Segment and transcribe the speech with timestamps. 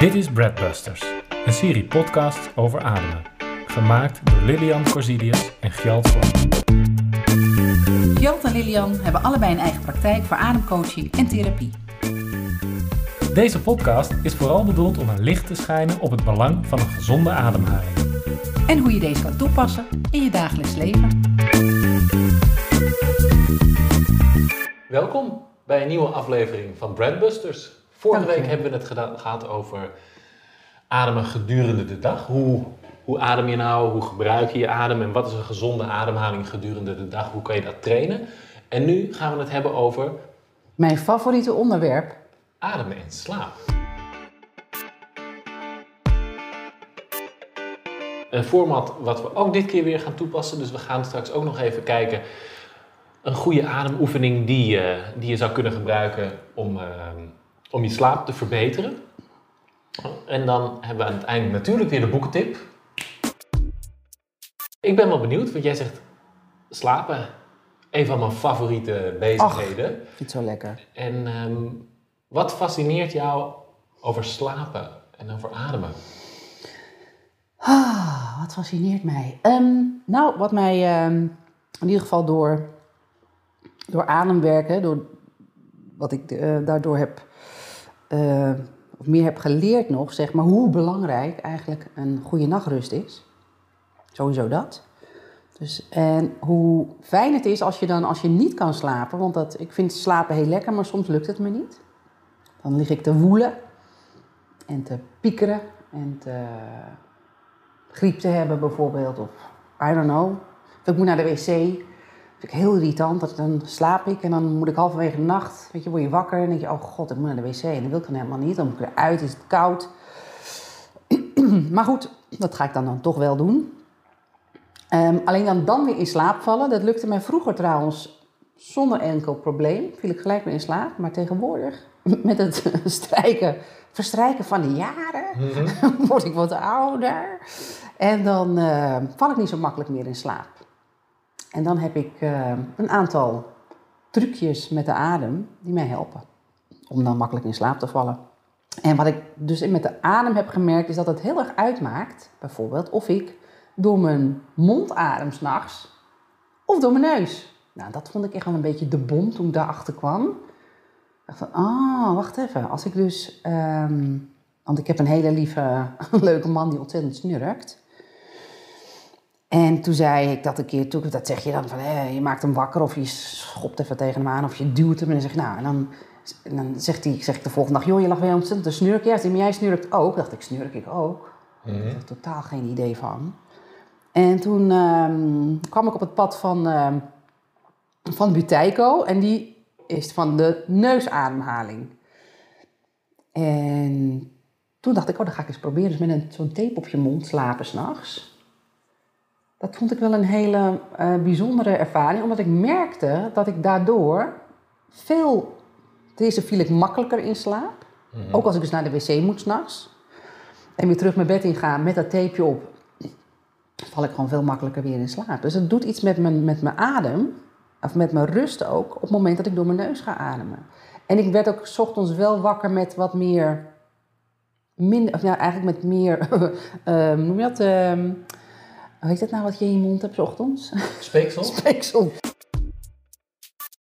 [0.00, 1.04] Dit is Breadbusters,
[1.46, 3.22] een serie podcast over ademen.
[3.66, 6.48] Gemaakt door Lilian Corsidius en Gjalt Vlam.
[8.14, 11.70] Gjalt en Lilian hebben allebei een eigen praktijk voor ademcoaching en therapie.
[13.34, 16.88] Deze podcast is vooral bedoeld om een licht te schijnen op het belang van een
[16.88, 17.96] gezonde ademhaling.
[18.66, 21.34] En hoe je deze kan toepassen in je dagelijks leven.
[24.88, 27.78] Welkom bij een nieuwe aflevering van Brandbusters.
[28.00, 28.40] Vorige Dank je.
[28.40, 29.90] week hebben we het gehad over
[30.88, 32.26] ademen gedurende de dag.
[32.26, 32.64] Hoe,
[33.04, 33.90] hoe adem je nou?
[33.90, 35.02] Hoe gebruik je je adem?
[35.02, 37.32] En wat is een gezonde ademhaling gedurende de dag?
[37.32, 38.26] Hoe kan je dat trainen?
[38.68, 40.10] En nu gaan we het hebben over
[40.74, 42.16] Mijn favoriete onderwerp.
[42.58, 43.52] ademen en slaap.
[48.30, 50.58] Een format wat we ook dit keer weer gaan toepassen.
[50.58, 52.20] Dus we gaan straks ook nog even kijken.
[53.22, 56.84] Een goede ademoefening die, je- die je zou kunnen gebruiken om, eh,
[57.70, 58.96] om je slaap te verbeteren.
[60.26, 62.56] En dan hebben we aan het eind natuurlijk weer de boekentip.
[64.80, 66.00] Ik ben wel benieuwd, want jij zegt
[66.70, 67.28] slapen.
[67.90, 69.86] Een van mijn favoriete bezigheden.
[69.86, 70.86] Vind het zo lekker.
[70.92, 71.66] En ehm,
[72.28, 73.52] wat fascineert jou
[74.00, 75.90] over slapen en over ademen?
[77.56, 79.38] Ah, wat fascineert mij.
[79.42, 81.26] Ehm, nou, wat mij ehm,
[81.80, 82.68] in ieder geval door,
[83.86, 85.06] door ademwerken, door
[85.96, 87.28] wat ik eh, daardoor heb,
[88.10, 88.50] eh,
[88.98, 93.26] of meer heb geleerd nog, zeg maar, hoe belangrijk eigenlijk een goede nachtrust is.
[94.12, 94.82] Sowieso dat.
[95.58, 99.34] Dus, en hoe fijn het is als je dan, als je niet kan slapen, want
[99.34, 101.80] dat, ik vind slapen heel lekker, maar soms lukt het me niet.
[102.62, 103.54] Dan lig ik te woelen
[104.66, 106.44] en te piekeren en te
[107.90, 109.30] griep te hebben bijvoorbeeld, of
[109.82, 110.32] I don't know.
[110.80, 111.82] Of ik moet naar de wc,
[112.40, 115.68] vind ik heel irritant, dat dan slaap ik en dan moet ik halverwege de nacht,
[115.72, 117.62] weet je, word je wakker en denk je, oh god, ik moet naar de wc.
[117.62, 119.88] En dat wil ik dan helemaal niet, dan moet ik eruit, is het koud.
[121.74, 123.72] maar goed, dat ga ik dan, dan toch wel doen.
[124.88, 128.24] Ehm, alleen dan, dan weer in slaap vallen, dat lukte mij vroeger trouwens
[128.56, 129.90] zonder enkel probleem.
[129.98, 131.86] Viel ik gelijk weer in slaap, maar tegenwoordig
[132.22, 133.56] met het strijken,
[133.92, 135.56] verstrijken van de jaren
[136.08, 137.38] word ik wat ouder.
[137.96, 140.59] En dan eh, val ik niet zo makkelijk meer in slaap.
[141.50, 143.46] En dan heb ik eh, een aantal
[144.10, 146.22] trucjes met de adem die mij helpen
[146.88, 148.18] om dan makkelijk in slaap te vallen.
[148.82, 152.30] En wat ik dus met de adem heb gemerkt is dat het heel erg uitmaakt,
[152.38, 153.36] bijvoorbeeld of ik
[153.74, 155.98] door mijn mond adem s'nachts
[156.66, 157.54] of door mijn neus.
[157.72, 160.26] Nou, dat vond ik echt wel een beetje de bom toen ik daarachter kwam.
[160.26, 162.70] Ik dacht van, ah, wacht even.
[162.70, 164.18] Als ik dus, ehm,
[164.64, 165.86] want ik heb een hele lieve,
[166.20, 167.82] leuke man die ontzettend snurkt.
[169.50, 172.20] En toen zei ik dat een keer, toe, dat zeg je dan van, hé, je
[172.20, 175.08] maakt hem wakker of je schopt even tegen hem aan of je duwt hem.
[175.08, 175.88] En dan zeg nou, en dan,
[176.42, 178.70] en dan zegt hij, zeg ik de volgende dag, joh, je lag weer ontzettend te
[178.70, 179.10] snurken.
[179.10, 180.16] Ja, zei maar jij snurkt ook.
[180.16, 181.32] dacht ik, snurk ik ook?
[181.64, 183.34] Had ik totaal geen idee van.
[184.12, 186.96] En toen ehm, kwam ik op het pad van, ehm
[188.02, 191.88] van Buteyko en die is van de neusademhaling.
[193.32, 194.22] En
[194.80, 195.90] toen dacht ik, oh, dat ga ik eens proberen.
[195.90, 198.29] Dus met een, zo'n tape op je mond slapen s'nachts.
[199.60, 204.32] Dat vond ik wel een hele eh, bijzondere ervaring, omdat ik merkte dat ik daardoor
[204.88, 205.58] veel...
[206.14, 207.86] Ten eerste viel ik makkelijker in slaap.
[208.30, 209.96] Ook als ik dus naar de wc moet s'nachts.
[210.74, 212.62] En weer terug mijn bed ingaan met dat tapeje op,
[213.76, 215.42] val ik gewoon veel makkelijker weer in slaap.
[215.42, 217.34] Dus het doet iets met mijn, met mijn adem,
[217.80, 220.58] of met mijn rust ook, op het moment dat ik door mijn neus ga ademen.
[221.06, 223.66] En ik werd ook 's ochtends wel wakker met wat meer,
[224.74, 226.26] minder, of ja, eigenlijk met meer,
[226.84, 227.60] hoe noem je dat?
[227.60, 228.10] ehm,
[229.00, 230.72] hoe heet dat nou wat je in je mond hebt 's ochtends?
[231.00, 231.44] Speeksel?
[231.44, 232.12] Speeksel.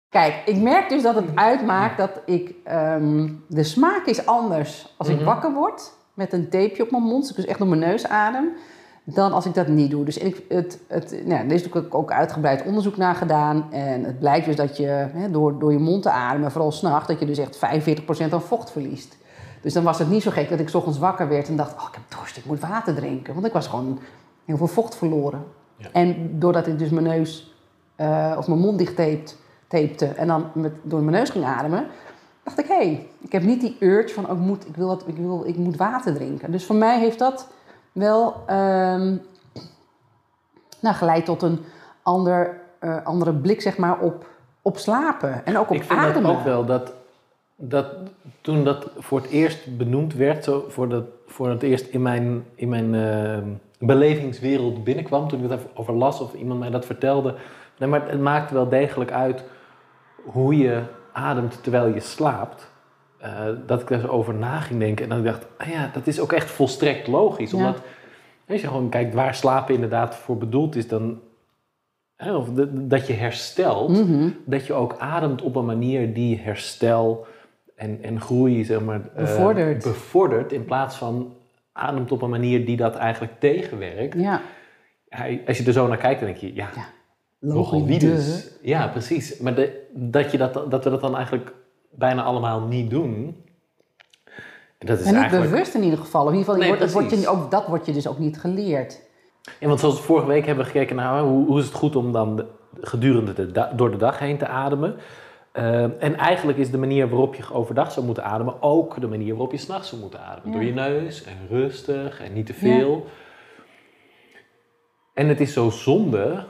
[0.08, 2.54] Kijk, ik merk dus dat het uitmaakt dat ik...
[2.64, 7.20] ehm, de smaak is anders als ik wakker word met een tapeje op mijn mond.
[7.20, 8.52] Dus ik dus echt door mijn neus adem.
[9.04, 10.04] Dan als ik dat niet doe.
[10.04, 13.72] Dus ik, het, het, nou, er is natuurlijk ook uitgebreid onderzoek naar gedaan.
[13.72, 17.08] En het blijkt dus dat je hè, door, door je mond te ademen, vooral s'nachts,
[17.08, 17.58] dat je dus echt
[18.28, 19.16] 45% aan vocht verliest.
[19.60, 21.74] Dus dan was het niet zo gek dat ik 's ochtends wakker werd en dacht,
[21.74, 23.34] oh ik heb dorst, ik moet water drinken.
[23.34, 23.98] Want ik was gewoon
[24.48, 25.44] heel veel vocht verloren.
[25.76, 25.88] Ja.
[25.92, 27.54] En doordat ik dus mijn neus
[27.96, 29.36] eh, of mijn mond dicht taped,
[29.66, 31.86] tapete en dan met, door mijn neus ging ademen,
[32.42, 34.88] dacht ik, hé, hey, ik heb niet die urge van, oh, ik, moet, ik, wil
[34.88, 36.50] dat, ik, wil, ik moet water drinken.
[36.50, 37.48] Dus voor mij heeft dat
[37.92, 39.16] wel ehm,
[40.80, 41.64] nou, geleid tot een
[42.02, 44.26] ander, eh, andere blik zeg maar, op,
[44.62, 46.30] op slapen en ook op Ik vind ademen.
[46.30, 46.92] ook wel, dat,
[47.60, 47.86] dat
[48.40, 52.44] toen dat voor het eerst benoemd werd, zo voor, dat, voor het eerst in mijn,
[52.54, 53.38] in mijn eh,
[53.78, 57.34] belevingswereld binnenkwam, toen ik het over las of iemand mij dat vertelde.
[57.78, 59.44] Nee, maar het maakt wel degelijk uit
[60.24, 60.82] hoe je
[61.12, 62.70] ademt terwijl je slaapt.
[63.18, 63.32] eh,
[63.66, 65.04] dat ik daar zo over na ging denken.
[65.04, 67.50] En dan dacht ik, ah ja, dat is ook echt volstrekt logisch.
[67.50, 67.56] Ja.
[67.56, 67.80] Omdat,
[68.48, 71.20] als je gewoon kijkt waar slapen inderdaad voor bedoeld is, dan...
[72.16, 74.28] hè, Of de- dat je herstelt, Mhm.
[74.44, 77.26] dat je ook ademt op een manier die herstel
[77.78, 79.82] en, en groei zeg maar, eh, Bevordert.
[79.82, 80.52] bevordert.
[80.52, 81.34] In plaats van
[81.72, 84.14] ademt op een manier die dat eigenlijk tegenwerkt.
[84.20, 84.40] Ja,
[85.08, 86.84] Hij- als je er zo naar kijkt, dan denk je, ja, Ja,
[87.40, 87.88] nogal logisch.
[87.88, 88.50] wie dus.
[88.62, 89.38] Ja, precies.
[89.38, 91.52] Maar de- dat, je dat, dat we dat dan eigenlijk
[91.90, 93.44] bijna allemaal niet doen.
[94.78, 95.50] Dat is En niet eigenlijk...
[95.50, 96.28] bewust in ieder geval.
[96.28, 99.00] In ieder geval, Nee, dat, wordt je, ook, dat wordt je dus ook niet geleerd.
[99.60, 102.12] Ja, want zoals vorige week hebben we gekeken naar hoe, hoe is het goed om
[102.12, 102.46] dan de-
[102.80, 104.96] gedurende de da- door de dag heen te ademen.
[105.52, 109.30] Eh, en eigenlijk is de manier waarop je overdag zou moeten ademen ook de manier
[109.30, 110.50] waarop je s'nachts zou moeten ademen.
[110.50, 110.52] Ja.
[110.52, 113.06] Door je neus en rustig en niet te veel.
[115.14, 116.44] En het is zo zonde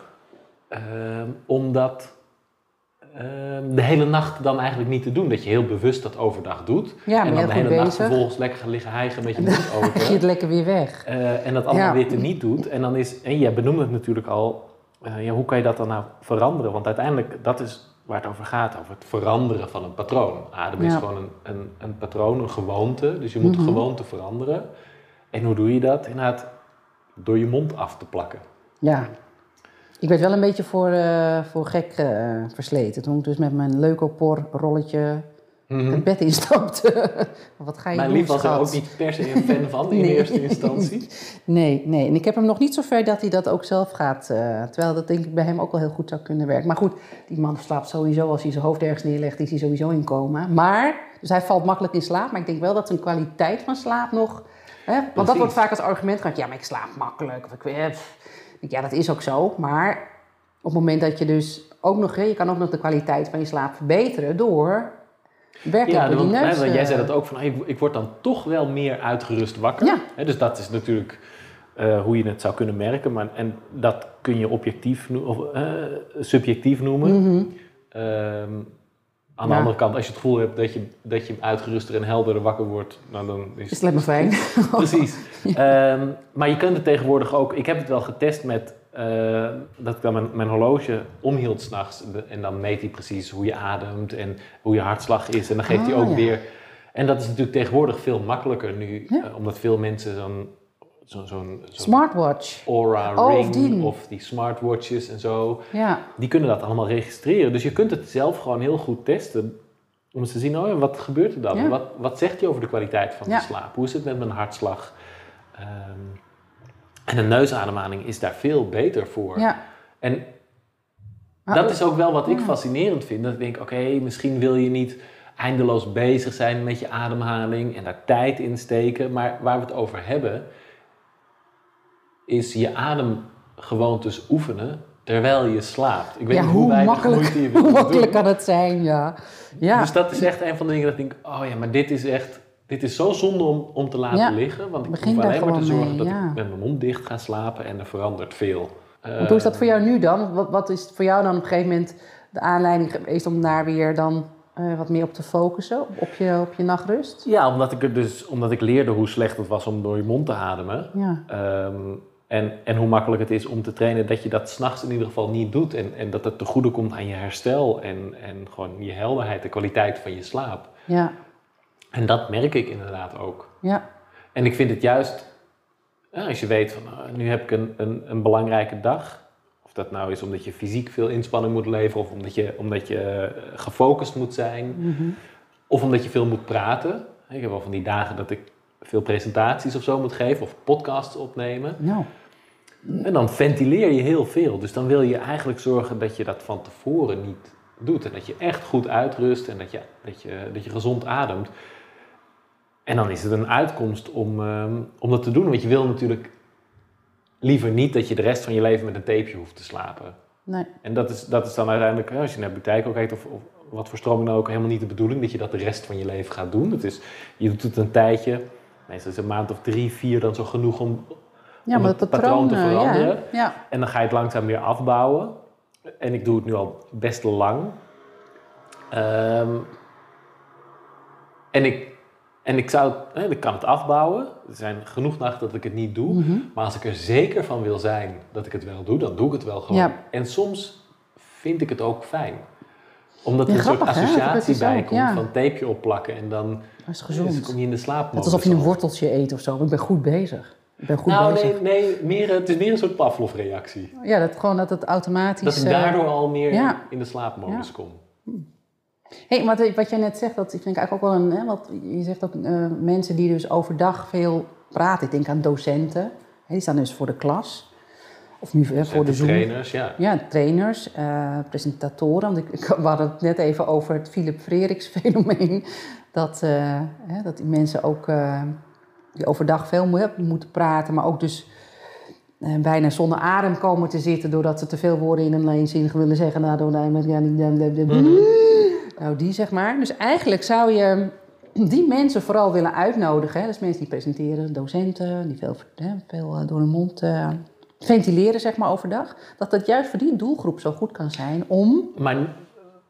[0.69, 2.17] ehm, om dat
[3.15, 5.29] ehm, de hele nacht dan eigenlijk niet te doen.
[5.29, 6.95] Dat je heel bewust dat overdag doet.
[7.07, 9.77] Ja, en dan de hele nacht vervolgens lekker gaan liggen hijgen met je mond Dan
[9.77, 9.91] open.
[9.93, 11.05] krijg je het lekker weer weg.
[11.05, 11.93] Eh, en dat allemaal Ja.
[11.93, 12.69] weer te niet doet.
[12.69, 14.69] En dan is, en jij benoemde het natuurlijk al,
[15.03, 16.73] eh, ja, hoe kan je dat dan nou veranderen?
[16.73, 20.45] Want uiteindelijk, dat is waar het over gaat, over het veranderen van een patroon.
[20.51, 20.99] Ademen is Ja.
[20.99, 23.19] gewoon een, een, een patroon, een gewoonte.
[23.19, 24.65] Dus je moet de gewoonte veranderen.
[25.31, 26.07] En hoe doe je dat?
[26.07, 26.47] Inderdaad,
[27.15, 28.39] door je mond af te plakken.
[28.79, 29.09] Ja.
[30.01, 33.03] Ik werd wel een beetje voor, eh, voor gek eh, versleten.
[33.03, 35.21] Toen ik dus met mijn leukopor rolletje
[35.77, 37.11] het bed instapte.
[37.57, 39.93] Wat ga je Mijn doen, lief was er ook niet per se een fan van
[39.93, 41.09] in eerste instantie.
[41.45, 42.07] Nee, nee.
[42.09, 44.31] En ik heb hem nog niet zo ver dat hij dat ook zelf gaat.
[44.31, 46.67] eh, terwijl dat denk ik bij hem ook wel heel goed zou kunnen werken.
[46.67, 46.93] Maar goed,
[47.27, 48.31] die man slaapt sowieso.
[48.31, 50.47] Als hij zijn hoofd ergens neerlegt, is hij sowieso in coma.
[50.47, 52.31] Maar, dus hij valt makkelijk in slaap.
[52.31, 54.43] Maar ik denk wel dat zijn kwaliteit van slaap nog...
[54.85, 56.37] Hè, want dat wordt vaak als argument gehad.
[56.37, 57.45] Ja, maar ik slaap makkelijk.
[57.45, 57.87] Of ik, eh,
[58.61, 59.55] ja, dat is ook zo.
[59.57, 60.09] Maar
[60.61, 62.17] op het moment dat je dus ook nog...
[62.17, 64.97] Je kan ook nog de kwaliteit van je slaap verbeteren door...
[65.63, 68.45] Werkelijk Ja, want, hè, want jij eh, zei dat ook van, ik word dan toch
[68.45, 69.87] wel meer uitgerust wakker.
[69.87, 69.97] Ja.
[70.15, 71.19] Hè, dus dat is natuurlijk
[71.75, 73.13] eh, hoe je het zou kunnen merken.
[73.13, 75.63] Maar, en dat kun je objectief of eh,
[76.21, 77.23] subjectief noemen.
[77.23, 77.43] mhm.
[77.89, 78.53] Ehm,
[79.35, 79.59] aan de Ja.
[79.59, 82.65] andere kant, als je het gevoel hebt dat je, dat je uitgeruster en helderder wakker
[82.65, 84.29] wordt, nou dan is Is het alleen maar fijn.
[84.71, 85.17] Precies.
[85.55, 87.53] Ehm, maar je kunt het tegenwoordig ook.
[87.53, 92.05] Ik heb het wel getest met eh, dat ik dan mijn, mijn horloge omhield s'nachts.
[92.29, 95.51] En dan meet hij precies hoe je ademt en hoe je hartslag is.
[95.51, 96.15] En dan geeft hij Ah, ook ja.
[96.15, 96.41] weer.
[96.93, 99.25] En dat is natuurlijk tegenwoordig veel makkelijker nu, Ja.
[99.25, 100.49] eh, omdat veel mensen zo'n
[101.05, 102.67] zo'n Smartwatch.
[102.67, 103.83] Aura Oh, of Ring die.
[103.83, 105.63] of die smartwatches en zo.
[105.73, 105.99] Ja.
[106.17, 107.53] Die kunnen dat allemaal registreren.
[107.53, 109.61] Dus je kunt het zelf gewoon heel goed testen.
[110.13, 111.57] Om eens te zien, oh ja, wat gebeurt er dan?
[111.57, 111.69] Ja.
[111.69, 113.39] Wat, wat zegt hij over de kwaliteit van Ja.
[113.39, 113.75] de slaap?
[113.75, 114.95] Hoe is het met mijn hartslag?
[115.55, 115.67] Ehm,
[117.09, 119.39] en een neusademhaling is daar veel beter voor.
[119.39, 119.59] Ja.
[119.99, 120.25] En
[121.45, 123.25] dat is ook wel wat ik fascinerend vind.
[123.25, 124.97] Dat ik denk, oké, misschien wil je niet
[125.37, 129.13] eindeloos bezig zijn met je ademhaling en daar tijd in steken.
[129.13, 130.47] Maar waar we het over hebben,
[132.27, 136.21] is je ademgewoontes oefenen terwijl je slaapt.
[136.21, 139.15] Ik weet ja, niet hoe, makkelijk, moeite je hoe makkelijk kan het zijn, ja.
[139.59, 139.81] ja.
[139.81, 141.91] Dus dat is echt een van de dingen dat ik denk, oh ja, maar dit
[141.91, 142.41] is echt...
[142.69, 144.31] Dit is zo zonde om, om te laten Ja.
[144.31, 144.71] liggen.
[144.71, 146.29] Want ik Begin hoef alleen maar te zorgen mee, dat ja.
[146.29, 148.69] ik met mijn mond dicht ga slapen en er verandert veel.
[149.03, 150.33] Want hoe is dat voor jou nu dan?
[150.33, 151.97] Wat, wat is voor jou dan op een gegeven moment
[152.31, 154.25] de aanleiding geweest om daar weer dan
[154.55, 155.81] eh, wat meer op te focussen?
[155.99, 157.25] Op je, op je nachtrust?
[157.27, 160.27] Ja, omdat ik, dus, omdat ik leerde hoe slecht het was om door je mond
[160.27, 160.91] te ademen.
[160.95, 161.23] Ja.
[161.27, 161.75] Ehm,
[162.27, 165.07] en, en hoe makkelijk het is om te trainen dat je dat s'nachts in ieder
[165.07, 165.75] geval niet doet.
[165.75, 169.43] En, en dat het te goede komt aan je herstel en, en gewoon je helderheid,
[169.43, 170.69] de kwaliteit van je slaap.
[170.85, 171.13] Ja.
[171.91, 173.49] En dat merk ik inderdaad ook.
[173.61, 173.91] Ja.
[174.33, 175.27] En ik vind het juist,
[176.13, 179.27] als je weet van nou, nu heb ik een, een, een belangrijke dag.
[179.63, 182.89] Of dat nou is omdat je fysiek veel inspanning moet leveren of omdat je, omdat
[182.89, 184.75] je eh, gefocust moet zijn.
[184.79, 185.09] Mhm.
[185.67, 187.07] Of omdat je veel moet praten.
[187.29, 190.55] Ik heb wel van die dagen dat ik veel presentaties of zo moet geven of
[190.65, 191.77] podcasts opnemen.
[191.79, 192.05] Nou,
[193.03, 194.59] En dan ventileer je heel veel.
[194.59, 198.05] Dus dan wil je eigenlijk zorgen dat je dat van tevoren niet doet.
[198.05, 201.51] En dat je echt goed uitrust en dat je, dat je, dat je gezond ademt.
[202.89, 205.49] En dan is het een uitkomst om, ehm, om dat te doen.
[205.49, 206.31] Want je wil natuurlijk
[207.39, 210.15] liever niet dat je de rest van je leven met een tapeje hoeft te slapen.
[210.43, 210.67] nee.
[210.83, 213.41] En dat is, dat is dan uiteindelijk, als je naar praktijk ook kijkt, of, of
[213.71, 215.99] wat voor stroming dan ook, helemaal niet de bedoeling dat je dat de rest van
[215.99, 216.71] je leven gaat doen.
[216.71, 217.01] Het is,
[217.37, 218.45] je doet het een tijdje,
[218.87, 221.07] meestal is een maand of drie, vier dan zo genoeg om,
[221.63, 223.23] Ja, om het het patroon patroon, te eh, ja, veranderen.
[223.31, 223.39] hè?
[223.39, 223.55] ja.
[223.71, 225.31] En dan ga je het langzaam weer afbouwen.
[225.99, 227.71] En ik doe het nu al best lang.
[228.91, 229.57] Ehm,
[231.51, 231.88] en, ik,
[232.49, 234.27] en ik zou, hè, ik kan het afbouwen.
[234.49, 236.15] Er zijn genoeg nachten dat ik het niet doe.
[236.15, 236.39] Mhm.
[236.55, 239.27] Maar als ik er zeker van wil zijn dat ik het wel doe, dan doe
[239.27, 239.81] ik het wel gewoon.
[239.81, 239.93] Ja.
[240.11, 240.87] En soms
[241.17, 242.35] vind ik het ook fijn.
[243.23, 245.15] Omdat Ja, er een soort grappig, associatie is bij ook, komt ja.
[245.15, 246.51] van tapeje opplakken en dan
[246.87, 247.41] Dat is gezond.
[247.41, 248.13] kom je in de slaap.
[248.13, 249.63] Net alsof je een worteltje eet of zo.
[249.63, 250.57] Ik ben goed bezig.
[250.77, 251.61] Ik ben goed Nou, bezig.
[251.61, 253.93] nee, nee meer, het is meer een soort Pavlov-reactie.
[254.03, 255.45] Ja, dat, gewoon dat het automatisch...
[255.45, 257.89] Dat ik eh, daardoor al meer in de slaapmodus kom.
[259.29, 261.31] Hey, maar wat- wat jij net zegt, dat vind ik eigenlijk ook wel een.
[261.33, 265.05] Hè, wat, je zegt ook eh, mensen die dus overdag veel praten.
[265.07, 266.03] Ik denk aan docenten.
[266.47, 267.73] Hè, die staan dus voor de klas.
[268.41, 269.27] Of nu hè, voor de Zoom.
[269.29, 269.95] trainers, ja.
[269.99, 272.33] Ja, trainers, eh, presentatoren.
[272.33, 275.65] Want ik, ik, we hadden het net even over het Philip Freriks fenomeen.
[276.13, 278.07] Dat, eh, hè, dat die mensen ook
[279.15, 281.47] die overdag veel mo- moeten praten, maar ook dus
[282.61, 286.17] bijna zonder adem komen te zitten doordat ze te veel woorden in een zin willen
[286.17, 286.41] zeggen.
[286.41, 288.17] Nou, door, ja, die,
[288.99, 289.79] nou, die zeg maar.
[289.79, 291.09] Dus eigenlijk zou je
[291.53, 293.41] die mensen vooral willen uitnodigen.
[293.41, 293.47] Hè?
[293.47, 297.31] Dus mensen die presenteren, docenten, die veel, hè, veel eh, door hun mond eh,
[297.79, 299.17] ventileren zeg maar overdag.
[299.39, 301.89] Dat dat juist voor die doelgroep zo goed kan zijn om...
[301.99, 302.37] Maar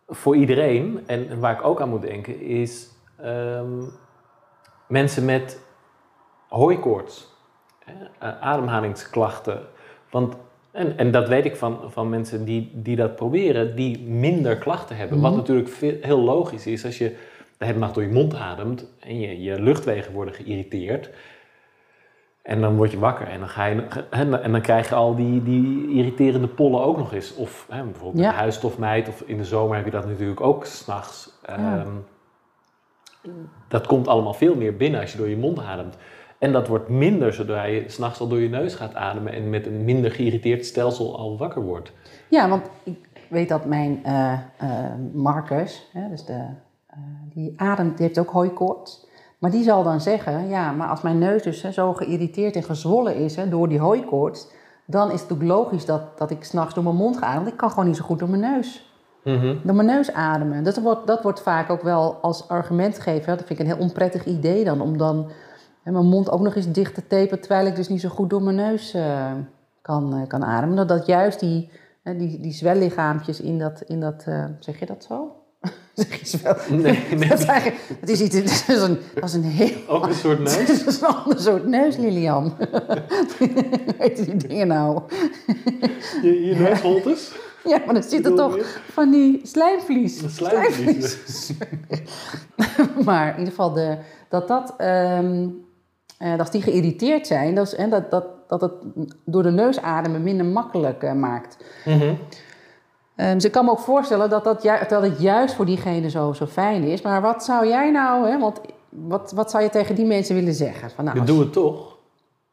[0.06, 3.82] voor iedereen, en waar ik ook aan moet denken, is ehm,
[4.88, 5.60] mensen met
[6.48, 7.28] hooikoorts,
[8.18, 9.60] eh, ademhalingsklachten.
[10.10, 10.36] Want,
[10.78, 14.96] en, en dat weet ik van, van mensen die, die dat proberen, die minder klachten
[14.96, 15.20] hebben.
[15.20, 15.38] Wat Mhm.
[15.40, 17.16] natuurlijk natuurlijk veel, heel logisch is als je
[17.58, 21.10] de hele nacht door je mond ademt en je, je luchtwegen worden geïrriteerd.
[22.42, 25.42] En dan word je wakker en dan, ga je, en dan krijg je al die,
[25.42, 27.34] die irriterende pollen ook nog eens.
[27.34, 28.30] Of hè, bijvoorbeeld Ja.
[28.30, 31.38] een huisstofmijt, of in de zomer heb je dat natuurlijk ook s'nachts.
[31.46, 31.56] Ja.
[31.56, 31.88] Ehm
[33.68, 35.96] Dat komt allemaal veel meer binnen als je door je mond ademt.
[36.38, 39.66] En dat wordt minder zodra je s'nachts al door je neus gaat ademen en met
[39.66, 41.92] een minder geïrriteerd stelsel al wakker wordt.
[42.28, 44.38] Ja, want ik weet dat mijn eh,
[45.12, 46.44] Marcus, hè, dus de,
[46.86, 46.98] eh,
[47.34, 49.06] die ademt, die heeft ook hooikoorts.
[49.38, 52.62] Maar die zal dan zeggen, ja, maar als mijn neus dus hè, zo geïrriteerd en
[52.62, 54.48] gezwollen is hè, door die hooikoorts,
[54.86, 57.40] dan is het ook logisch dat, dat ik s'nachts door mijn mond ga ademen.
[57.42, 58.86] Want ik kan gewoon niet zo goed door mijn neus.
[59.62, 60.64] Door mijn neus ademen.
[60.64, 63.36] Dat wordt, dat wordt vaak ook wel als argument gegeven.
[63.36, 64.80] Dat vind ik een heel onprettig idee dan.
[64.80, 65.30] Om dan
[65.88, 67.40] hè, mijn mond ook nog eens dicht te tapen.
[67.40, 69.32] Terwijl ik dus niet zo goed door mijn neus eh,
[69.82, 70.76] kan, eh, kan ademen.
[70.76, 71.70] Dat, dat juist die,
[72.02, 73.82] die, die zwellichaampjes in dat...
[73.86, 75.32] In dat eh, zeg je dat zo?
[75.94, 76.56] zeg je zwel?
[76.70, 77.28] Nee, nee.
[77.28, 79.88] Dat is, eigenlijk, het is, iets, het is een, dat is een heel...
[79.88, 80.56] Ook een soort neus?
[80.66, 82.54] Het is een ander soort neus, Lilian.
[83.98, 85.02] Weet je die dingen nou?
[86.22, 87.32] Je, je neusholtes?
[87.64, 90.34] Ja, maar dan zit er toch van die slijmvlies.
[90.34, 91.52] Slijmvlies.
[93.04, 95.48] maar in ieder geval de, dat dat, ehm,
[96.18, 98.72] eh, dat die geïrriteerd zijn, dat, en dat, dat, dat het
[99.24, 101.56] door de neus ademen minder makkelijk eh, maakt.
[103.16, 104.62] Ehm, dus ik kan me ook voorstellen dat, dat,
[105.02, 107.02] het juist voor diegene zo, zo fijn is.
[107.02, 110.54] Maar wat zou jij nou, hè, want wat, wat zou je tegen die mensen willen
[110.54, 110.90] zeggen?
[110.90, 111.96] Van, nou, Je doet het toch?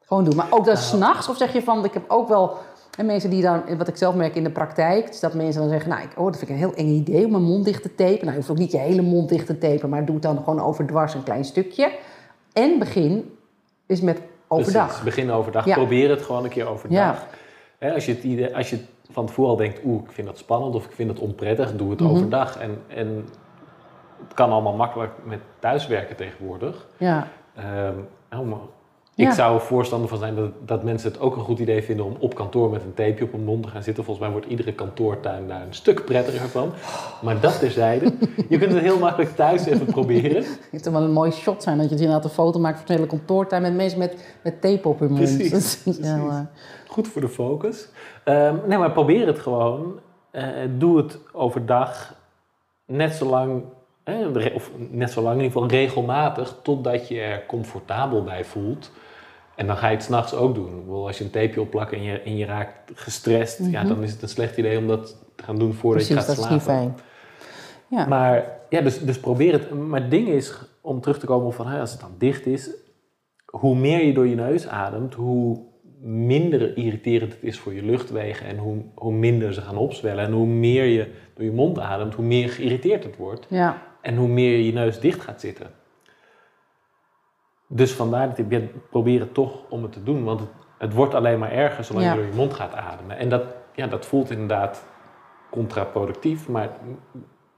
[0.02, 0.36] Gewoon doen.
[0.36, 0.86] Maar ook dat Nou.
[0.86, 1.30] s'nachts?
[1.30, 2.58] Of zeg je van, ik heb ook wel
[2.98, 5.70] hè, mensen die dan, wat ik zelf merk in de praktijk, is dat mensen dan
[5.70, 7.82] zeggen, nou, ik, oh, dat vind ik een heel eng idee om mijn mond dicht
[7.82, 8.20] te tapen.
[8.20, 10.38] Nou, je hoeft ook niet je hele mond dicht te tapen, maar doe het dan
[10.38, 11.92] gewoon overdwars een klein stukje.
[12.54, 13.35] En begin
[13.86, 14.86] is met overdag.
[14.88, 15.66] Precies, begin overdag.
[15.66, 15.76] Ja.
[15.76, 17.26] Probeer het gewoon een keer overdag.
[17.80, 18.80] Als, je het als je
[19.12, 21.90] van tevoren al denkt, oeh, ik vind dat spannend of ik vind dat onprettig, doe
[21.90, 22.10] het Mhm.
[22.10, 22.58] overdag.
[22.58, 23.26] En, en
[24.24, 26.88] het kan allemaal makkelijk met thuiswerken tegenwoordig.
[26.98, 27.94] Ja, Ehm,
[29.16, 29.30] Ja.
[29.30, 32.06] Ik zou er voorstander van zijn dat, dat mensen het ook een goed idee vinden
[32.06, 34.04] om op kantoor met een tapeje op hun mond te gaan zitten.
[34.04, 36.72] Volgens mij wordt iedere kantoortuin daar een stuk prettiger van.
[37.22, 38.14] Maar dat terzijde.
[38.50, 40.44] Je kunt het heel makkelijk thuis even proberen.
[40.44, 42.96] het moet wel een mooi shot zijn dat je inderdaad een foto maakt van een
[42.96, 45.38] hele kantoortuin met mensen met, met tape op hun mond.
[45.50, 46.40] Precies, eh,
[46.88, 47.88] Goed voor de focus.
[48.24, 50.00] Ehm, nee, maar probeer het gewoon.
[50.32, 52.16] Eh, doe het overdag
[52.86, 53.64] net zo lang,
[54.54, 58.92] of net zo lang in ieder geval regelmatig, totdat je er comfortabel bij voelt.
[59.56, 60.90] En dan ga je het s'nachts ook doen.
[60.90, 63.88] Als je een tapeje opplakt en je, en je raakt gestrest, ja, Mhm.
[63.94, 66.28] dan is het een slecht idee om dat te gaan doen voordat precies, je gaat
[66.28, 66.84] dat is slapen.
[66.84, 67.06] niet fijn.
[67.90, 68.06] Ja.
[68.08, 69.74] Maar ja, dus, dus probeer het.
[69.88, 72.70] Maar het ding is, om terug te komen van als het dan dicht is,
[73.46, 75.60] hoe meer je door je neus ademt, hoe
[76.02, 80.26] minder irriterend het is voor je luchtwegen en hoe, hoe minder ze gaan opzwellen.
[80.26, 83.82] En hoe meer je door je mond ademt, hoe meer geïrriteerd het wordt ja.
[84.02, 85.68] en hoe meer je neus dicht gaat zitten.
[87.76, 91.14] Dus vandaar dat ik probeer het toch om het te doen, want het, het wordt
[91.14, 92.12] alleen maar erger zolang Ja.
[92.14, 93.18] je door je mond gaat ademen.
[93.18, 94.86] En dat, ja, dat voelt inderdaad
[95.52, 96.70] contraproductief, maar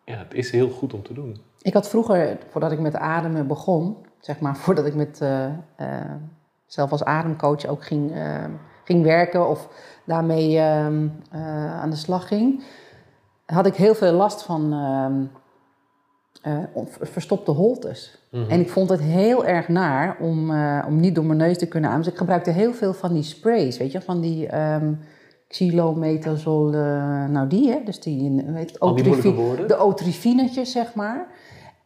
[0.03, 1.41] ja, het is heel goed om te doen.
[1.61, 5.45] Ik had vroeger, voordat ik met ademen begon, zeg maar voordat ik met eh,
[5.75, 6.11] eh,
[6.65, 8.43] zelf als ademcoach ook ging, eh,
[8.83, 9.69] ging werken of
[10.05, 12.63] daarmee ehm, eh, aan de slag ging,
[13.45, 14.73] had ik heel veel last van
[16.73, 18.17] of- verstopte holtes.
[18.31, 18.49] Mhm.
[18.49, 21.67] En ik vond het heel erg naar om, eh, om niet door mijn neus te
[21.67, 22.05] kunnen ademen.
[22.05, 24.93] Dus ik gebruikte heel veel van die sprays, weet je, van die, ehm,
[25.47, 26.69] xylometazol,
[27.29, 28.43] nou die hè, dus die,
[29.35, 29.67] woorden.
[29.67, 31.27] de otrifinetjes zeg maar.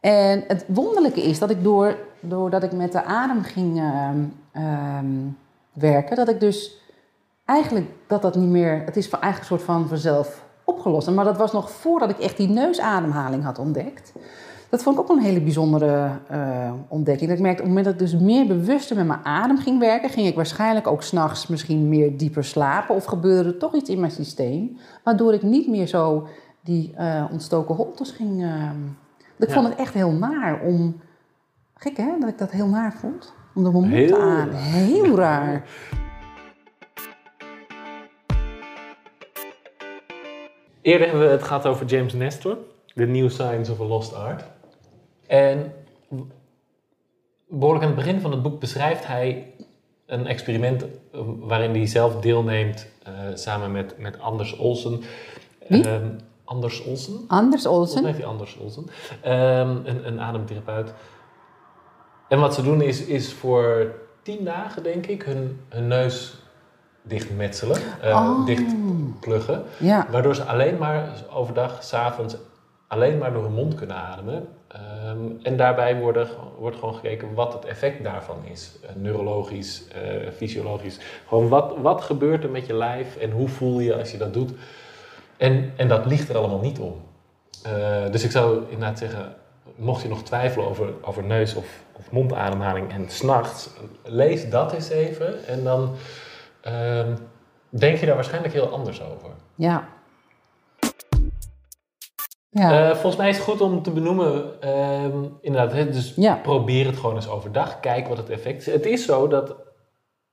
[0.00, 4.18] En het wonderlijke is dat ik door, doordat ik met de adem ging ehm,
[4.52, 5.06] ehm,
[5.72, 6.80] werken, dat ik dus
[7.44, 11.10] eigenlijk dat dat niet meer, het is van eigenlijk een soort van vanzelf opgelost.
[11.10, 14.12] Maar dat was nog voordat ik echt die neusademhaling had ontdekt.
[14.72, 17.28] Dat vond ik ook een hele bijzondere eh, ontdekking.
[17.28, 19.78] Dat ik merkte, op het moment dat ik dus meer bewuster met mijn adem ging
[19.78, 22.94] werken, ging ik waarschijnlijk ook s'nachts misschien meer dieper slapen.
[22.94, 26.26] Of gebeurde er toch iets in mijn systeem, waardoor ik niet meer zo
[26.60, 28.42] die eh, ontstoken holtes ging.
[28.42, 28.76] ehm.
[29.38, 29.54] ik Ja.
[29.54, 31.00] vond het echt heel naar om.
[31.74, 33.34] Gek hè, dat ik dat heel naar vond.
[33.54, 34.54] Om mijn mond ademen.
[34.56, 35.64] Heel raar.
[40.82, 42.58] Eerder hebben we het gehad over James Nestor,
[42.94, 44.44] The New Science of a Lost Art.
[45.32, 45.72] En
[47.48, 49.54] behoorlijk aan het begin van het boek beschrijft hij
[50.06, 55.00] een experiment eh, waarin hij zelf deelneemt eh, samen met, met Anders Olsen.
[55.68, 55.88] Wie?
[55.88, 56.08] Ehm,
[56.44, 57.24] Anders Olsen?
[57.28, 58.04] Anders Olsen.
[58.04, 58.86] heeft Anders Olsen.
[59.22, 60.92] Ehm, een, een ademtherapeut.
[62.28, 66.34] En wat ze doen is, is voor tien dagen, denk ik, hun, hun neus
[67.02, 68.46] dichtmetselen, Oh.
[68.46, 69.64] dichtpluggen.
[69.78, 70.06] Ja.
[70.10, 72.36] Waardoor ze alleen maar overdag, s'avonds,
[72.88, 74.48] alleen maar door hun mond kunnen ademen.
[74.72, 75.96] Ehm, en daarbij
[76.58, 78.72] wordt gewoon gekeken wat het effect daarvan is.
[78.82, 80.98] Eh, neurologisch, eh, fysiologisch.
[81.26, 84.34] Gewoon wat, wat gebeurt er met je lijf en hoe voel je als je dat
[84.34, 84.52] doet.
[85.36, 87.02] En, en dat ligt er allemaal niet om.
[87.62, 89.34] Eh, dus ik zou inderdaad zeggen,
[89.74, 93.70] mocht je nog twijfelen over, over neus- of, of mondademhaling en s'nachts,
[94.04, 95.94] lees dat eens even en dan
[96.60, 97.14] ehm,
[97.68, 99.30] denk je daar waarschijnlijk heel anders over.
[99.54, 99.88] Ja.
[102.54, 102.88] Ja.
[102.88, 106.34] Eh, volgens mij is het goed om te benoemen, ehm, inderdaad, hè, dus Ja.
[106.42, 108.72] probeer het gewoon eens overdag, kijk wat het effect is.
[108.72, 109.54] Het is zo dat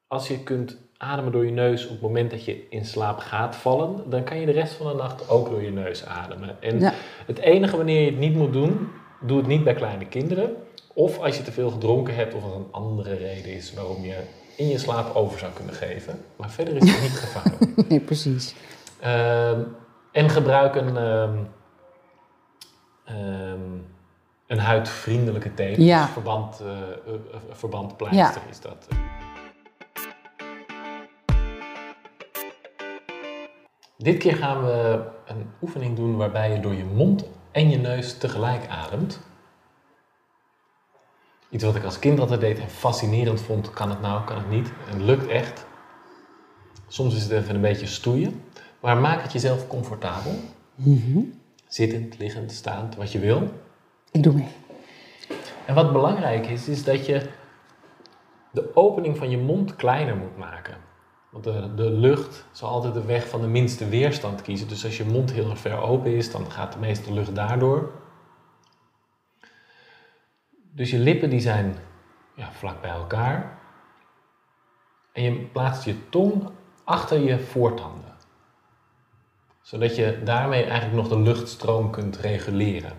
[0.07, 3.55] als je kunt ademen door je neus op het moment dat je in slaap gaat
[3.55, 6.55] vallen, dan kan je de rest van de nacht ook door je neus ademen.
[6.61, 6.93] En Ja.
[7.25, 8.87] het enige wanneer je het niet moet doen,
[9.21, 10.55] doe het niet bij kleine kinderen.
[10.93, 14.15] Of als je te veel gedronken hebt of er een andere reden is waarom je
[14.57, 16.21] in je slaap over zou kunnen geven.
[16.35, 17.67] Maar verder is het niet gevaarlijk.
[17.89, 18.55] Nee, precies.
[18.99, 19.59] Ehm,
[20.11, 20.97] en gebruik een,
[23.09, 23.77] ehm,
[24.47, 25.83] een huidvriendelijke tape.
[25.83, 26.03] Ja.
[26.03, 27.13] Dus verband, eh,
[27.51, 28.87] verbandpleister is dat.
[33.97, 38.17] Dit keer gaan we een oefening doen waarbij je door je mond en je neus
[38.17, 39.19] tegelijk ademt.
[41.49, 43.69] Iets wat ik als kind altijd deed en fascinerend vond.
[43.69, 44.71] Kan het nou, kan het niet?
[44.85, 45.65] Het lukt echt.
[46.87, 48.43] Soms is het even een beetje stoeien.
[48.79, 50.39] Maar maak het jezelf comfortabel.
[50.75, 51.19] Mhm.
[51.69, 53.49] Zittend, liggend, staand, wat je wil.
[54.11, 54.47] Ik doe mee.
[55.65, 57.29] En wat belangrijk is, is dat je
[58.51, 60.77] de opening van je mond kleiner moet maken.
[61.29, 64.67] Want de, de lucht zal altijd de weg van de minste weerstand kiezen.
[64.67, 67.91] Dus als je mond heel erg ver open is, dan gaat de meeste lucht daardoor.
[70.71, 71.75] Dus je lippen die zijn
[72.35, 73.59] ja, vlak bij elkaar.
[75.11, 76.49] En je plaatst je tong
[76.83, 78.08] achter je voortanden.
[79.69, 82.91] Zodat je daarmee eigenlijk nog de luchtstroom kunt reguleren.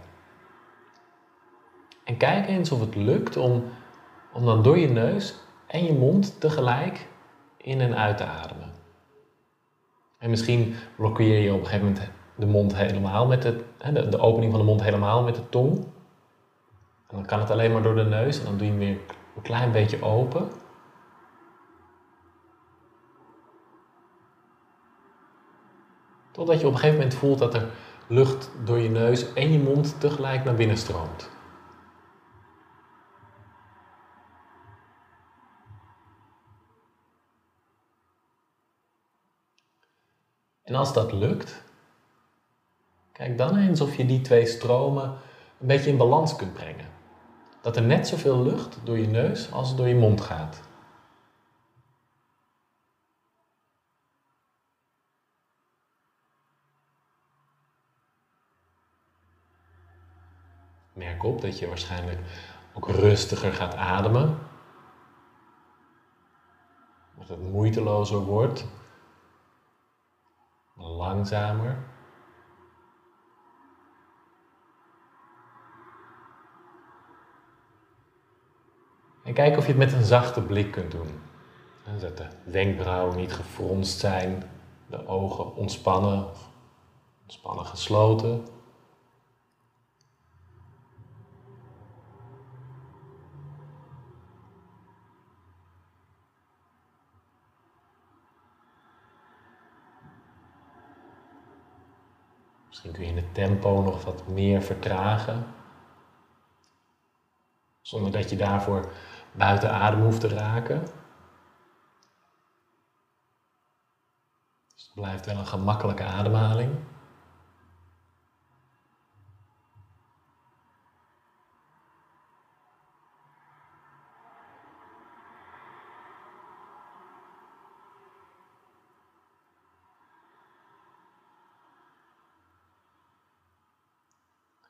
[2.04, 3.64] En kijk eens of het lukt om,
[4.32, 5.34] om dan door je neus
[5.66, 7.06] en je mond tegelijk
[7.56, 8.72] in en uit te ademen.
[10.18, 14.50] En misschien blokkeer je op een gegeven moment de mond helemaal met de, de opening
[14.50, 15.76] van de mond helemaal met de tong.
[17.08, 18.98] En dan kan het alleen maar door de neus en dan doe je hem weer
[19.36, 20.48] een klein beetje open.
[26.30, 27.68] Totdat je op een gegeven moment voelt dat er
[28.06, 31.30] lucht door je neus en je mond tegelijk naar binnen stroomt.
[40.62, 41.62] En als dat lukt,
[43.12, 45.04] kijk dan eens of je die twee stromen
[45.60, 46.88] een beetje in balans kunt brengen.
[47.60, 50.60] Dat er net zoveel lucht door je neus als door je mond gaat.
[61.00, 62.18] Merk op dat je waarschijnlijk
[62.74, 64.38] ook rustiger gaat ademen.
[67.18, 68.66] Dat het moeitelozer wordt.
[70.76, 71.76] Langzamer.
[79.24, 81.20] En kijk of je het met een zachte blik kunt doen.
[81.86, 84.42] En Dat de wenkbrauwen niet gefronst zijn,
[84.86, 86.26] de ogen ontspannen,
[87.22, 88.58] ontspannen gesloten.
[102.82, 105.46] Misschien kun je het tempo nog wat meer vertragen.
[107.80, 108.92] Zonder dat je daarvoor
[109.32, 110.80] buiten adem hoeft te raken.
[114.74, 116.74] Dus het blijft wel een gemakkelijke ademhaling.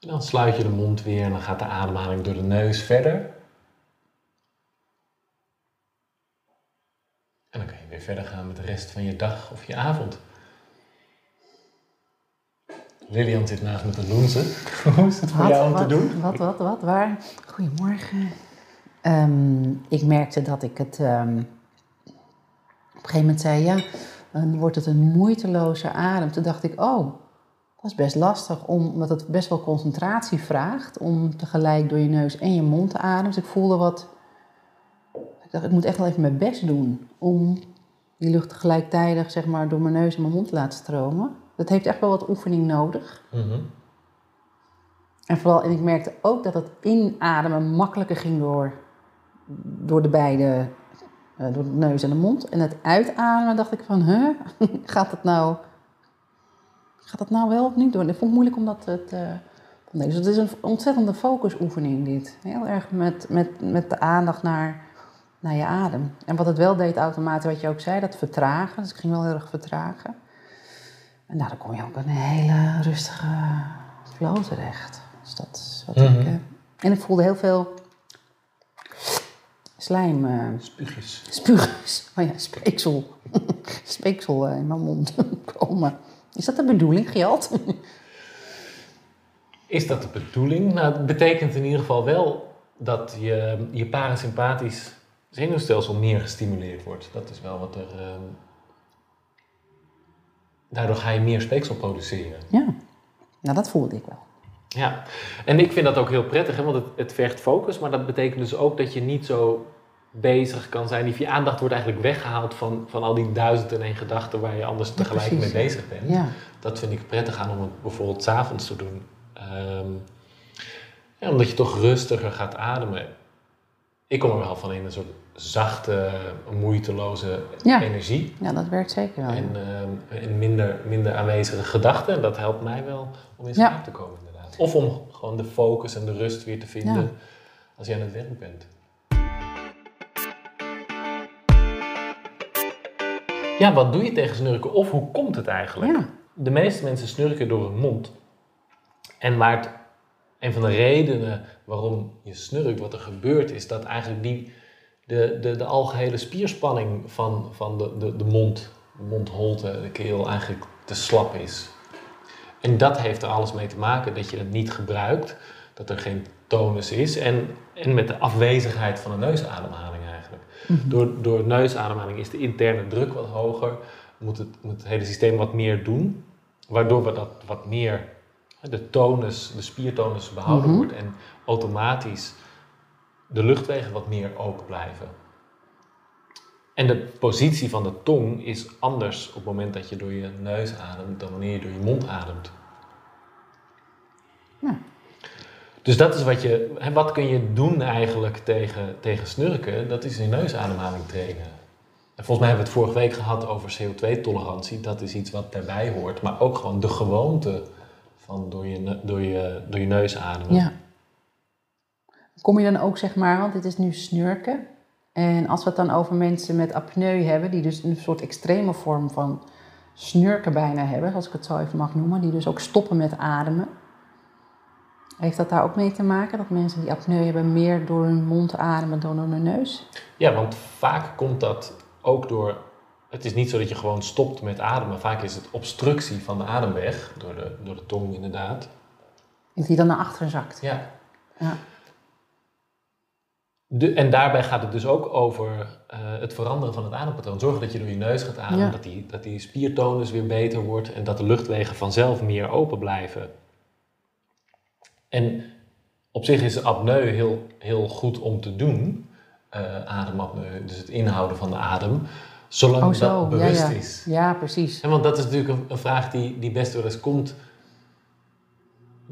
[0.01, 2.83] En dan sluit je de mond weer en dan gaat de ademhaling door de neus
[2.83, 3.15] verder.
[7.51, 9.77] En dan kan je weer verder gaan met de rest van je dag of je
[9.77, 10.19] avond.
[13.09, 14.45] Lilian zit naast me te loenzen.
[14.95, 16.21] Hoe is het voor jou om wat, te doen?
[16.21, 17.19] Wat, wat, wat, waar?
[17.47, 18.29] Goedemorgen.
[19.01, 22.15] Ehm, ik merkte dat ik het ehm, op
[22.95, 23.83] een gegeven moment zei, ja,
[24.31, 26.31] dan wordt het een moeiteloze adem.
[26.31, 27.21] Toen dacht ik, oh,
[27.81, 32.39] dat is best lastig, omdat het best wel concentratie vraagt om tegelijk door je neus
[32.39, 33.25] en je mond te ademen.
[33.25, 34.09] Dus ik voelde wat,
[35.15, 37.59] ik dacht, ik moet echt wel even mijn best doen om
[38.17, 41.37] die lucht tegelijkertijd zeg maar, door mijn neus en mijn mond te laten stromen.
[41.57, 43.25] Dat heeft echt wel wat oefening nodig.
[43.31, 43.61] Mhm.
[45.27, 48.73] En vooral, en ik merkte ook dat het inademen makkelijker ging door,
[49.65, 50.69] door de beide,
[51.37, 52.49] eh, door de neus en de mond.
[52.49, 54.29] En het uitademen dacht ik van, huh,
[54.85, 55.57] gaat het nou,
[57.11, 58.03] gaat het nou wel of niet door?
[58.03, 59.05] Ik vond het moeilijk om dat te...
[59.05, 59.27] te
[59.91, 62.37] nee, dus het is een ontzettende focusoefening dit.
[62.43, 64.81] Heel erg met, met, met de aandacht naar,
[65.41, 66.15] naar je adem.
[66.27, 68.83] En wat het wel deed automatisch, wat je ook zei, dat vertragen.
[68.83, 70.15] Dus ik ging wel heel erg vertragen.
[71.27, 73.27] En nou, dan kom je ook een hele rustige
[74.17, 75.01] flow terecht.
[75.23, 76.21] Dus dat is wat Mhm.
[76.21, 76.27] ik...
[76.27, 76.33] eh,
[76.79, 77.75] en ik voelde heel veel
[79.77, 80.27] slijm,
[80.61, 81.23] Spuugjes.
[81.31, 83.15] spuugjes, oh ja, speeksel,
[83.85, 85.15] speeksel eh, in mijn mond
[85.59, 85.99] komen.
[86.35, 87.51] Is dat de bedoeling, Gjalt?
[89.67, 90.73] Is dat de bedoeling?
[90.73, 94.93] Nou, het betekent in ieder geval wel dat je, je parasympathisch
[95.31, 97.09] zenuwstelsel meer gestimuleerd wordt.
[97.13, 98.01] Dat is wel wat er.
[98.01, 98.21] ehm,
[100.69, 102.41] daardoor ga je meer speeksel produceren.
[102.51, 102.75] ja,
[103.41, 104.19] nou dat voelde ik wel.
[104.69, 105.03] Ja,
[105.45, 108.07] en ik vind dat ook heel prettig, hè, want het, het vergt focus, maar dat
[108.07, 109.67] betekent dus ook dat je niet zo
[110.11, 111.05] bezig kan zijn.
[111.05, 114.57] Die je aandacht wordt eigenlijk weggehaald van, van al die duizend en één gedachten waar
[114.57, 116.09] je anders tegelijk mee bezig bent.
[116.11, 116.27] Ja,
[116.61, 119.03] Dat vind ik prettig aan om het bijvoorbeeld 's avonds te doen.
[119.33, 119.91] Ehm,
[121.19, 123.07] ja, omdat je toch rustiger gaat ademen.
[124.07, 126.11] Ik kom er wel van in een soort zachte,
[126.53, 128.35] moeiteloze energie.
[128.41, 129.35] ja dat werkt zeker wel.
[129.35, 132.15] En, ehm, en minder, minder aanwezige gedachten.
[132.15, 134.57] En dat helpt mij wel om in slaap te komen inderdaad.
[134.59, 137.11] Of om gewoon de focus en de rust weer te vinden
[137.77, 138.67] als je aan het werk bent.
[143.61, 144.73] Ja, wat doe je tegen snurken?
[144.73, 145.93] Of hoe komt het eigenlijk?
[145.93, 146.09] Ja.
[146.35, 148.13] De meeste mensen snurken door hun mond.
[149.19, 149.71] En waar het,
[150.39, 154.53] een van de redenen waarom je snurkt, wat er gebeurt, is dat eigenlijk die,
[155.07, 160.29] de, de, de algehele spierspanning van, van de, de, de mond, de mondholte, de keel
[160.29, 161.69] eigenlijk te slap is.
[162.61, 165.37] En dat heeft er alles mee te maken dat je het niet gebruikt,
[165.75, 170.00] dat er geen tonus is en, en met de afwezigheid van de neusademhaling
[170.31, 170.91] eigenlijk.
[170.91, 173.77] Door, door neusademhaling is de interne druk wat hoger,
[174.19, 176.25] moet het, moet het hele systeem wat meer doen,
[176.69, 178.09] waardoor we dat wat meer,
[178.61, 180.79] de tonus, de spiertonus behouden Mhm.
[180.79, 181.15] wordt en
[181.47, 182.35] automatisch
[183.27, 185.09] de luchtwegen wat meer open blijven.
[186.75, 190.29] En de positie van de tong is anders op het moment dat je door je
[190.41, 192.51] neus ademt dan wanneer je door je mond ademt.
[194.59, 194.79] Ja.
[195.91, 199.89] Dus dat is wat je, hè, wat kun je doen eigenlijk tegen, tegen snurken?
[199.89, 201.47] Dat is je neusademhaling trainen.
[202.15, 204.81] En volgens mij hebben we het vorige week gehad over CO2-tolerantie.
[204.81, 206.23] Dat is iets wat daarbij hoort.
[206.23, 207.63] Maar ook gewoon de gewoonte
[208.17, 210.55] van door je, door je, door je neus ademen.
[210.55, 210.73] Ja.
[212.41, 214.67] Kom je dan ook, zeg maar, want dit is nu snurken.
[215.13, 218.73] En als we het dan over mensen met apneu hebben, die dus een soort extreme
[218.73, 219.43] vorm van
[219.95, 223.19] snurken bijna hebben, als ik het zo even mag noemen, die dus ook stoppen met
[223.19, 223.69] ademen.
[225.21, 228.25] Heeft dat daar ook mee te maken, dat mensen die apneu hebben meer door hun
[228.25, 229.87] mond ademen dan door hun neus?
[230.17, 232.57] Ja, want vaak komt dat ook door.
[233.11, 235.01] Het is niet zo dat je gewoon stopt met ademen.
[235.01, 238.69] Vaak is het obstructie van de ademweg, door de, door de tong inderdaad.
[239.55, 240.59] Die dan naar achteren zakt.
[240.63, 240.91] Ja.
[241.39, 241.57] Ja.
[243.67, 247.41] De, en daarbij gaat het dus ook over eh, het veranderen van het adempatroon.
[247.41, 248.71] Zorgen dat je door je neus gaat ademen, Ja.
[248.71, 252.79] dat, die, dat die spiertonus weer beter wordt en dat de luchtwegen vanzelf meer open
[252.79, 253.31] blijven.
[255.11, 255.45] En
[256.13, 259.09] op zich is apneu heel, heel goed om te doen,
[259.49, 262.03] eh ademapneu, dus het inhouden van de adem,
[262.49, 263.77] zolang Oh zo, dat bewust ja, ja.
[263.77, 264.05] is.
[264.07, 264.81] Ja, precies.
[264.81, 267.35] En want dat is natuurlijk een, een vraag die, die best wel eens komt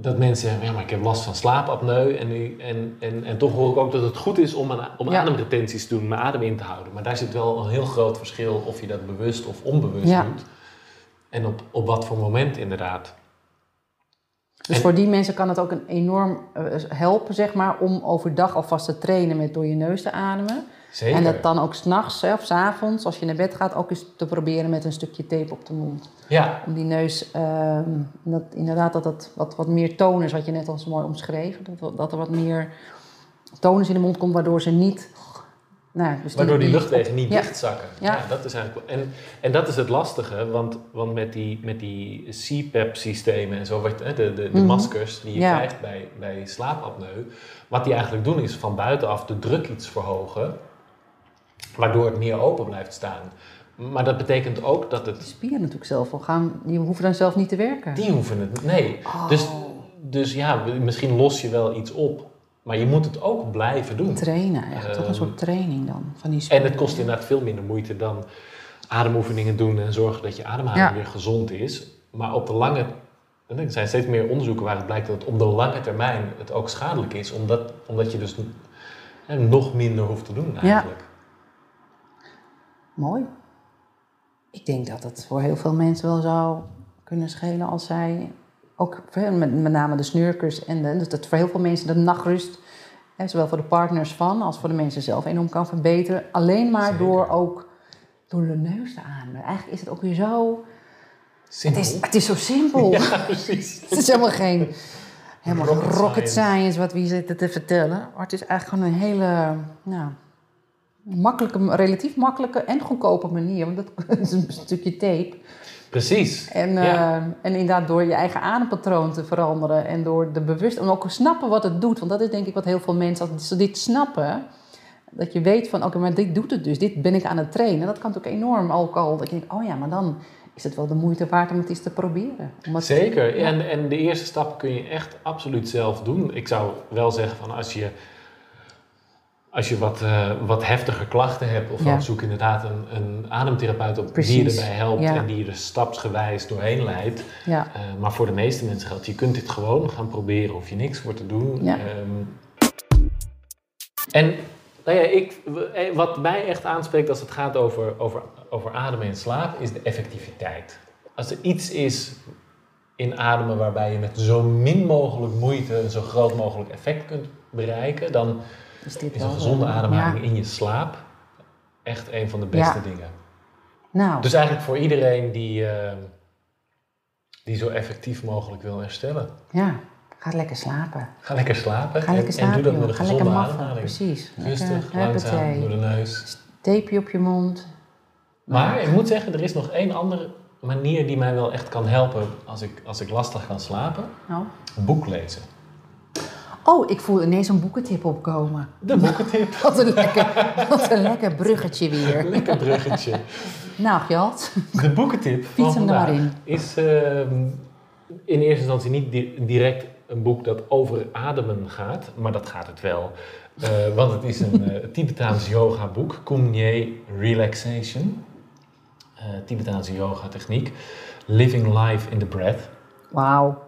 [0.01, 2.15] dat mensen zeggen, ja, maar ik heb last van slaapapneu.
[2.15, 4.89] En, nu, en, en, en toch hoor ik ook dat het goed is om, een,
[4.99, 5.21] om Ja.
[5.21, 6.93] ademretenties te doen, mijn adem in te houden.
[6.93, 10.23] Maar daar zit wel een heel groot verschil of je dat bewust of onbewust Ja.
[10.23, 10.43] doet.
[11.31, 13.15] En op, op wat voor moment inderdaad.
[14.69, 18.01] Dus En- voor die mensen kan het ook een enorm eh, helpen, zeg maar, om
[18.05, 20.65] overdag alvast te trainen met door je neus te ademen.
[20.91, 21.17] Zeker.
[21.17, 24.27] En dat dan ook s'nachts of s'avonds, als je naar bed gaat, ook eens te
[24.27, 26.11] proberen met een stukje tape op de mond.
[26.29, 27.91] Ja, Om die neus, ehm,
[28.23, 31.59] dat, inderdaad, dat het wat, wat meer tonus, wat je net al zo mooi omschreef,
[31.81, 32.73] dat, dat er wat meer
[33.61, 35.11] tonus in de mond komt, waardoor ze niet...
[35.93, 37.41] Nou, dus waardoor die luchtwegen niet Ja.
[37.41, 37.89] dichtzakken.
[38.01, 38.13] Ja.
[38.13, 38.25] Ja.
[38.29, 42.29] dat is eigenlijk, en, en dat is het lastige, want, want met die, met die
[42.31, 44.65] CPAP-systemen en zo, wat, de, de, de Mhm.
[44.67, 45.55] maskers die je Ja.
[45.57, 47.25] krijgt bij, bij slaapapneu,
[47.69, 50.57] wat die eigenlijk doen is van buitenaf de druk iets verhogen,
[51.77, 53.33] waardoor het meer open blijft staan.
[53.75, 55.23] Maar dat betekent ook dat De het...
[55.23, 57.95] spieren natuurlijk zelf wel gaan, die hoeven dan zelf niet te werken.
[57.95, 58.65] Die hoeven het...
[58.65, 58.99] Nee.
[59.07, 59.29] Oh.
[59.29, 59.47] Dus,
[60.01, 62.27] dus ja, misschien los je wel iets op,
[62.69, 64.15] maar je moet het ook blijven doen.
[64.15, 64.87] Trainen, echt.
[64.87, 67.97] Toch een Ehm, soort training dan, van die En het kost inderdaad veel minder moeite
[67.97, 68.25] dan
[68.89, 70.95] ademoefeningen doen en zorgen dat je ademhaling Ja.
[70.95, 71.87] weer gezond is.
[72.11, 72.87] Maar op de lange...
[73.47, 76.69] Er zijn steeds meer onderzoeken waaruit blijkt dat het op de lange termijn het ook
[76.69, 77.33] schadelijk is.
[77.33, 78.37] Omdat, omdat je dus
[79.27, 81.05] nog minder hoeft te doen eigenlijk.
[82.95, 83.25] Mooi.
[84.51, 86.59] Ik denk dat het voor heel veel mensen wel zou
[87.05, 88.33] kunnen schelen als zij,
[88.81, 91.95] ook met, met name de snurkers en de, dus dat voor heel veel mensen de
[91.95, 92.59] nachtrust,
[93.17, 96.25] hè, zowel voor de partners van als voor de mensen zelf, enorm kan verbeteren.
[96.33, 96.99] Alleen maar Zeker.
[96.99, 97.69] door ook
[98.29, 99.43] door de neus te ademen.
[99.43, 100.65] Eigenlijk is het ook weer zo.
[101.45, 101.81] Het Simpel.
[101.81, 102.91] is, het is zo simpel.
[102.99, 103.81] Ja, precies.
[103.89, 104.75] Het is helemaal geen
[105.41, 106.57] helemaal Rocket rocket, rocket science.
[106.59, 106.79] science.
[106.79, 107.99] wat we hier zitten te vertellen.
[108.15, 110.11] Maar het is eigenlijk gewoon een hele nou,
[111.03, 113.65] makkelijke, relatief makkelijke en goedkope manier.
[113.65, 115.37] Want dat is een stukje tape.
[115.91, 116.51] Precies.
[116.51, 117.17] En, Ja.
[117.17, 119.87] eh, en inderdaad door je eigen adempatroon te veranderen.
[119.87, 120.79] En door de bewust...
[120.79, 121.99] En ook snappen wat het doet.
[121.99, 123.31] Want dat is denk ik wat heel veel mensen...
[123.33, 124.43] Als ze dit snappen...
[125.11, 126.79] Dat je weet van, oké, maar dit doet het dus.
[126.79, 127.87] Dit ben ik aan het trainen.
[127.87, 129.17] Dat kan natuurlijk enorm ook al...
[129.17, 130.17] Dat je denkt, oh ja, maar dan
[130.55, 132.53] is het wel de moeite waard om het eens te proberen.
[132.79, 133.37] Zeker.
[133.39, 136.35] En, en de eerste stappen kun je echt absoluut zelf doen.
[136.35, 137.89] Ik zou wel zeggen van als je,
[139.59, 143.99] als je wat, eh, wat heftiger klachten hebt, of dan zoek inderdaad een, een ademtherapeut
[143.99, 147.25] op die je erbij helpt en die je er stapsgewijs doorheen leidt.
[147.45, 150.69] Ja, Eh, maar voor de meeste mensen geldt, je kunt dit gewoon gaan proberen, hoef
[150.69, 151.65] je niks voor te doen.
[151.65, 151.77] Ja.
[151.79, 152.25] Ehm,
[154.11, 154.35] en
[154.85, 155.41] nou ja, ik,
[155.75, 159.73] eh, wat mij echt aanspreekt als het gaat over, over, over ademen en slaap, is
[159.73, 160.79] de effectiviteit.
[161.15, 162.13] Als er iets is
[162.97, 167.27] in ademen waarbij je met zo min mogelijk moeite een zo groot mogelijk effect kunt
[167.51, 168.41] bereiken, dan
[168.85, 170.31] is dit is wel, een gezonde eh, ademhaling ja.
[170.31, 170.97] in je slaap
[171.83, 172.83] echt een van de beste Ja.
[172.85, 173.11] dingen.
[173.91, 175.93] Nou, Dus eigenlijk voor iedereen die, eh,
[177.45, 179.29] die zo effectief mogelijk wil herstellen.
[179.51, 179.75] ja,
[180.19, 181.09] ga lekker slapen.
[181.21, 183.79] Ga lekker slapen, Ga lekker en, slapen, en doe dat met een gezonde lekker ademhaling.
[183.79, 184.33] precies.
[184.37, 185.61] Rustig, Lekker, langzaam, huppatee.
[185.61, 186.37] door de neus.
[186.61, 187.67] Tapeje op je mond.
[188.45, 191.87] Maar ik moet zeggen, er is nog één andere manier die mij wel echt kan
[191.87, 194.05] helpen als ik, als ik lastig kan slapen.
[194.77, 195.43] Een boek lezen.
[196.71, 198.69] Oh, ik voel ineens een boekentip opkomen.
[198.79, 199.55] De boekentip.
[199.63, 200.27] Wat een lekker,
[200.69, 202.25] wat een lekker bruggetje weer.
[202.25, 203.21] Lekker bruggetje.
[203.77, 204.53] Nou, Gjalt.
[204.73, 206.11] De boekentip van vandaag
[206.45, 207.47] is ehm,
[208.25, 212.67] in eerste instantie niet di- direct een boek dat over ademen gaat, maar dat gaat
[212.67, 213.13] het wel.
[213.61, 218.25] Eh, want het is een eh, Tibetaans yoga boek, Kumye Relaxation.
[219.15, 220.73] Eh, Tibetaanse yoga techniek.
[221.27, 222.69] Living Life in the Breath.
[223.11, 223.63] Wauw.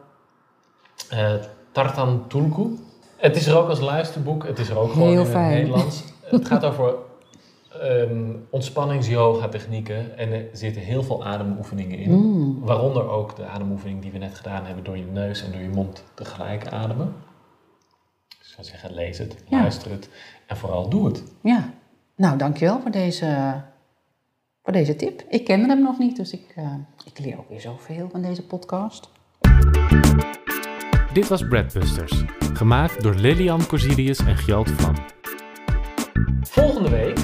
[1.73, 2.79] Tartan Tulku.
[3.20, 4.46] Het is er ook als luisterboek.
[4.46, 5.50] Het is er ook gewoon Heel in het fijn.
[5.54, 6.04] Nederlands.
[6.30, 6.94] Het gaat over
[7.80, 10.18] ehm ontspannings-yoga technieken.
[10.18, 12.11] En er zitten heel veel ademoefeningen in.
[12.11, 12.61] Mm.
[12.64, 15.68] Waaronder ook de ademoefening die we net gedaan hebben door je neus en door je
[15.68, 17.14] mond tegelijk ademen.
[18.38, 19.61] Dus ik zou zeggen, lees het, Ja.
[19.61, 20.09] luister het
[20.46, 21.22] en vooral doe het.
[21.42, 21.70] Ja.
[22.16, 23.61] Nou, dankjewel voor deze,
[24.62, 25.22] voor deze tip.
[25.28, 28.42] Ik kende hem nog niet, dus ik, eh, ik leer ook weer zoveel van deze
[28.46, 29.11] podcast.
[31.12, 34.94] Dit was Breadbusters, gemaakt door Lilian Corsidius en Gjalt Vlam.
[36.42, 37.18] Volgende week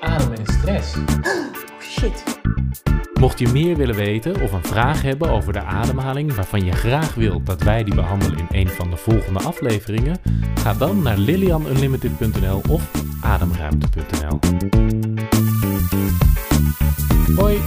[0.00, 0.96] ademen in stress.
[0.96, 2.24] Oh, shit.
[3.14, 7.14] Mocht je meer willen weten of een vraag hebben over de ademhaling waarvan je graag
[7.14, 10.18] wilt dat wij die behandelen in een van de volgende afleveringen,
[10.54, 12.90] ga dan naar lilianunlimited.nl of
[13.22, 14.38] ademruimte.nl.
[17.36, 17.60] Hoi!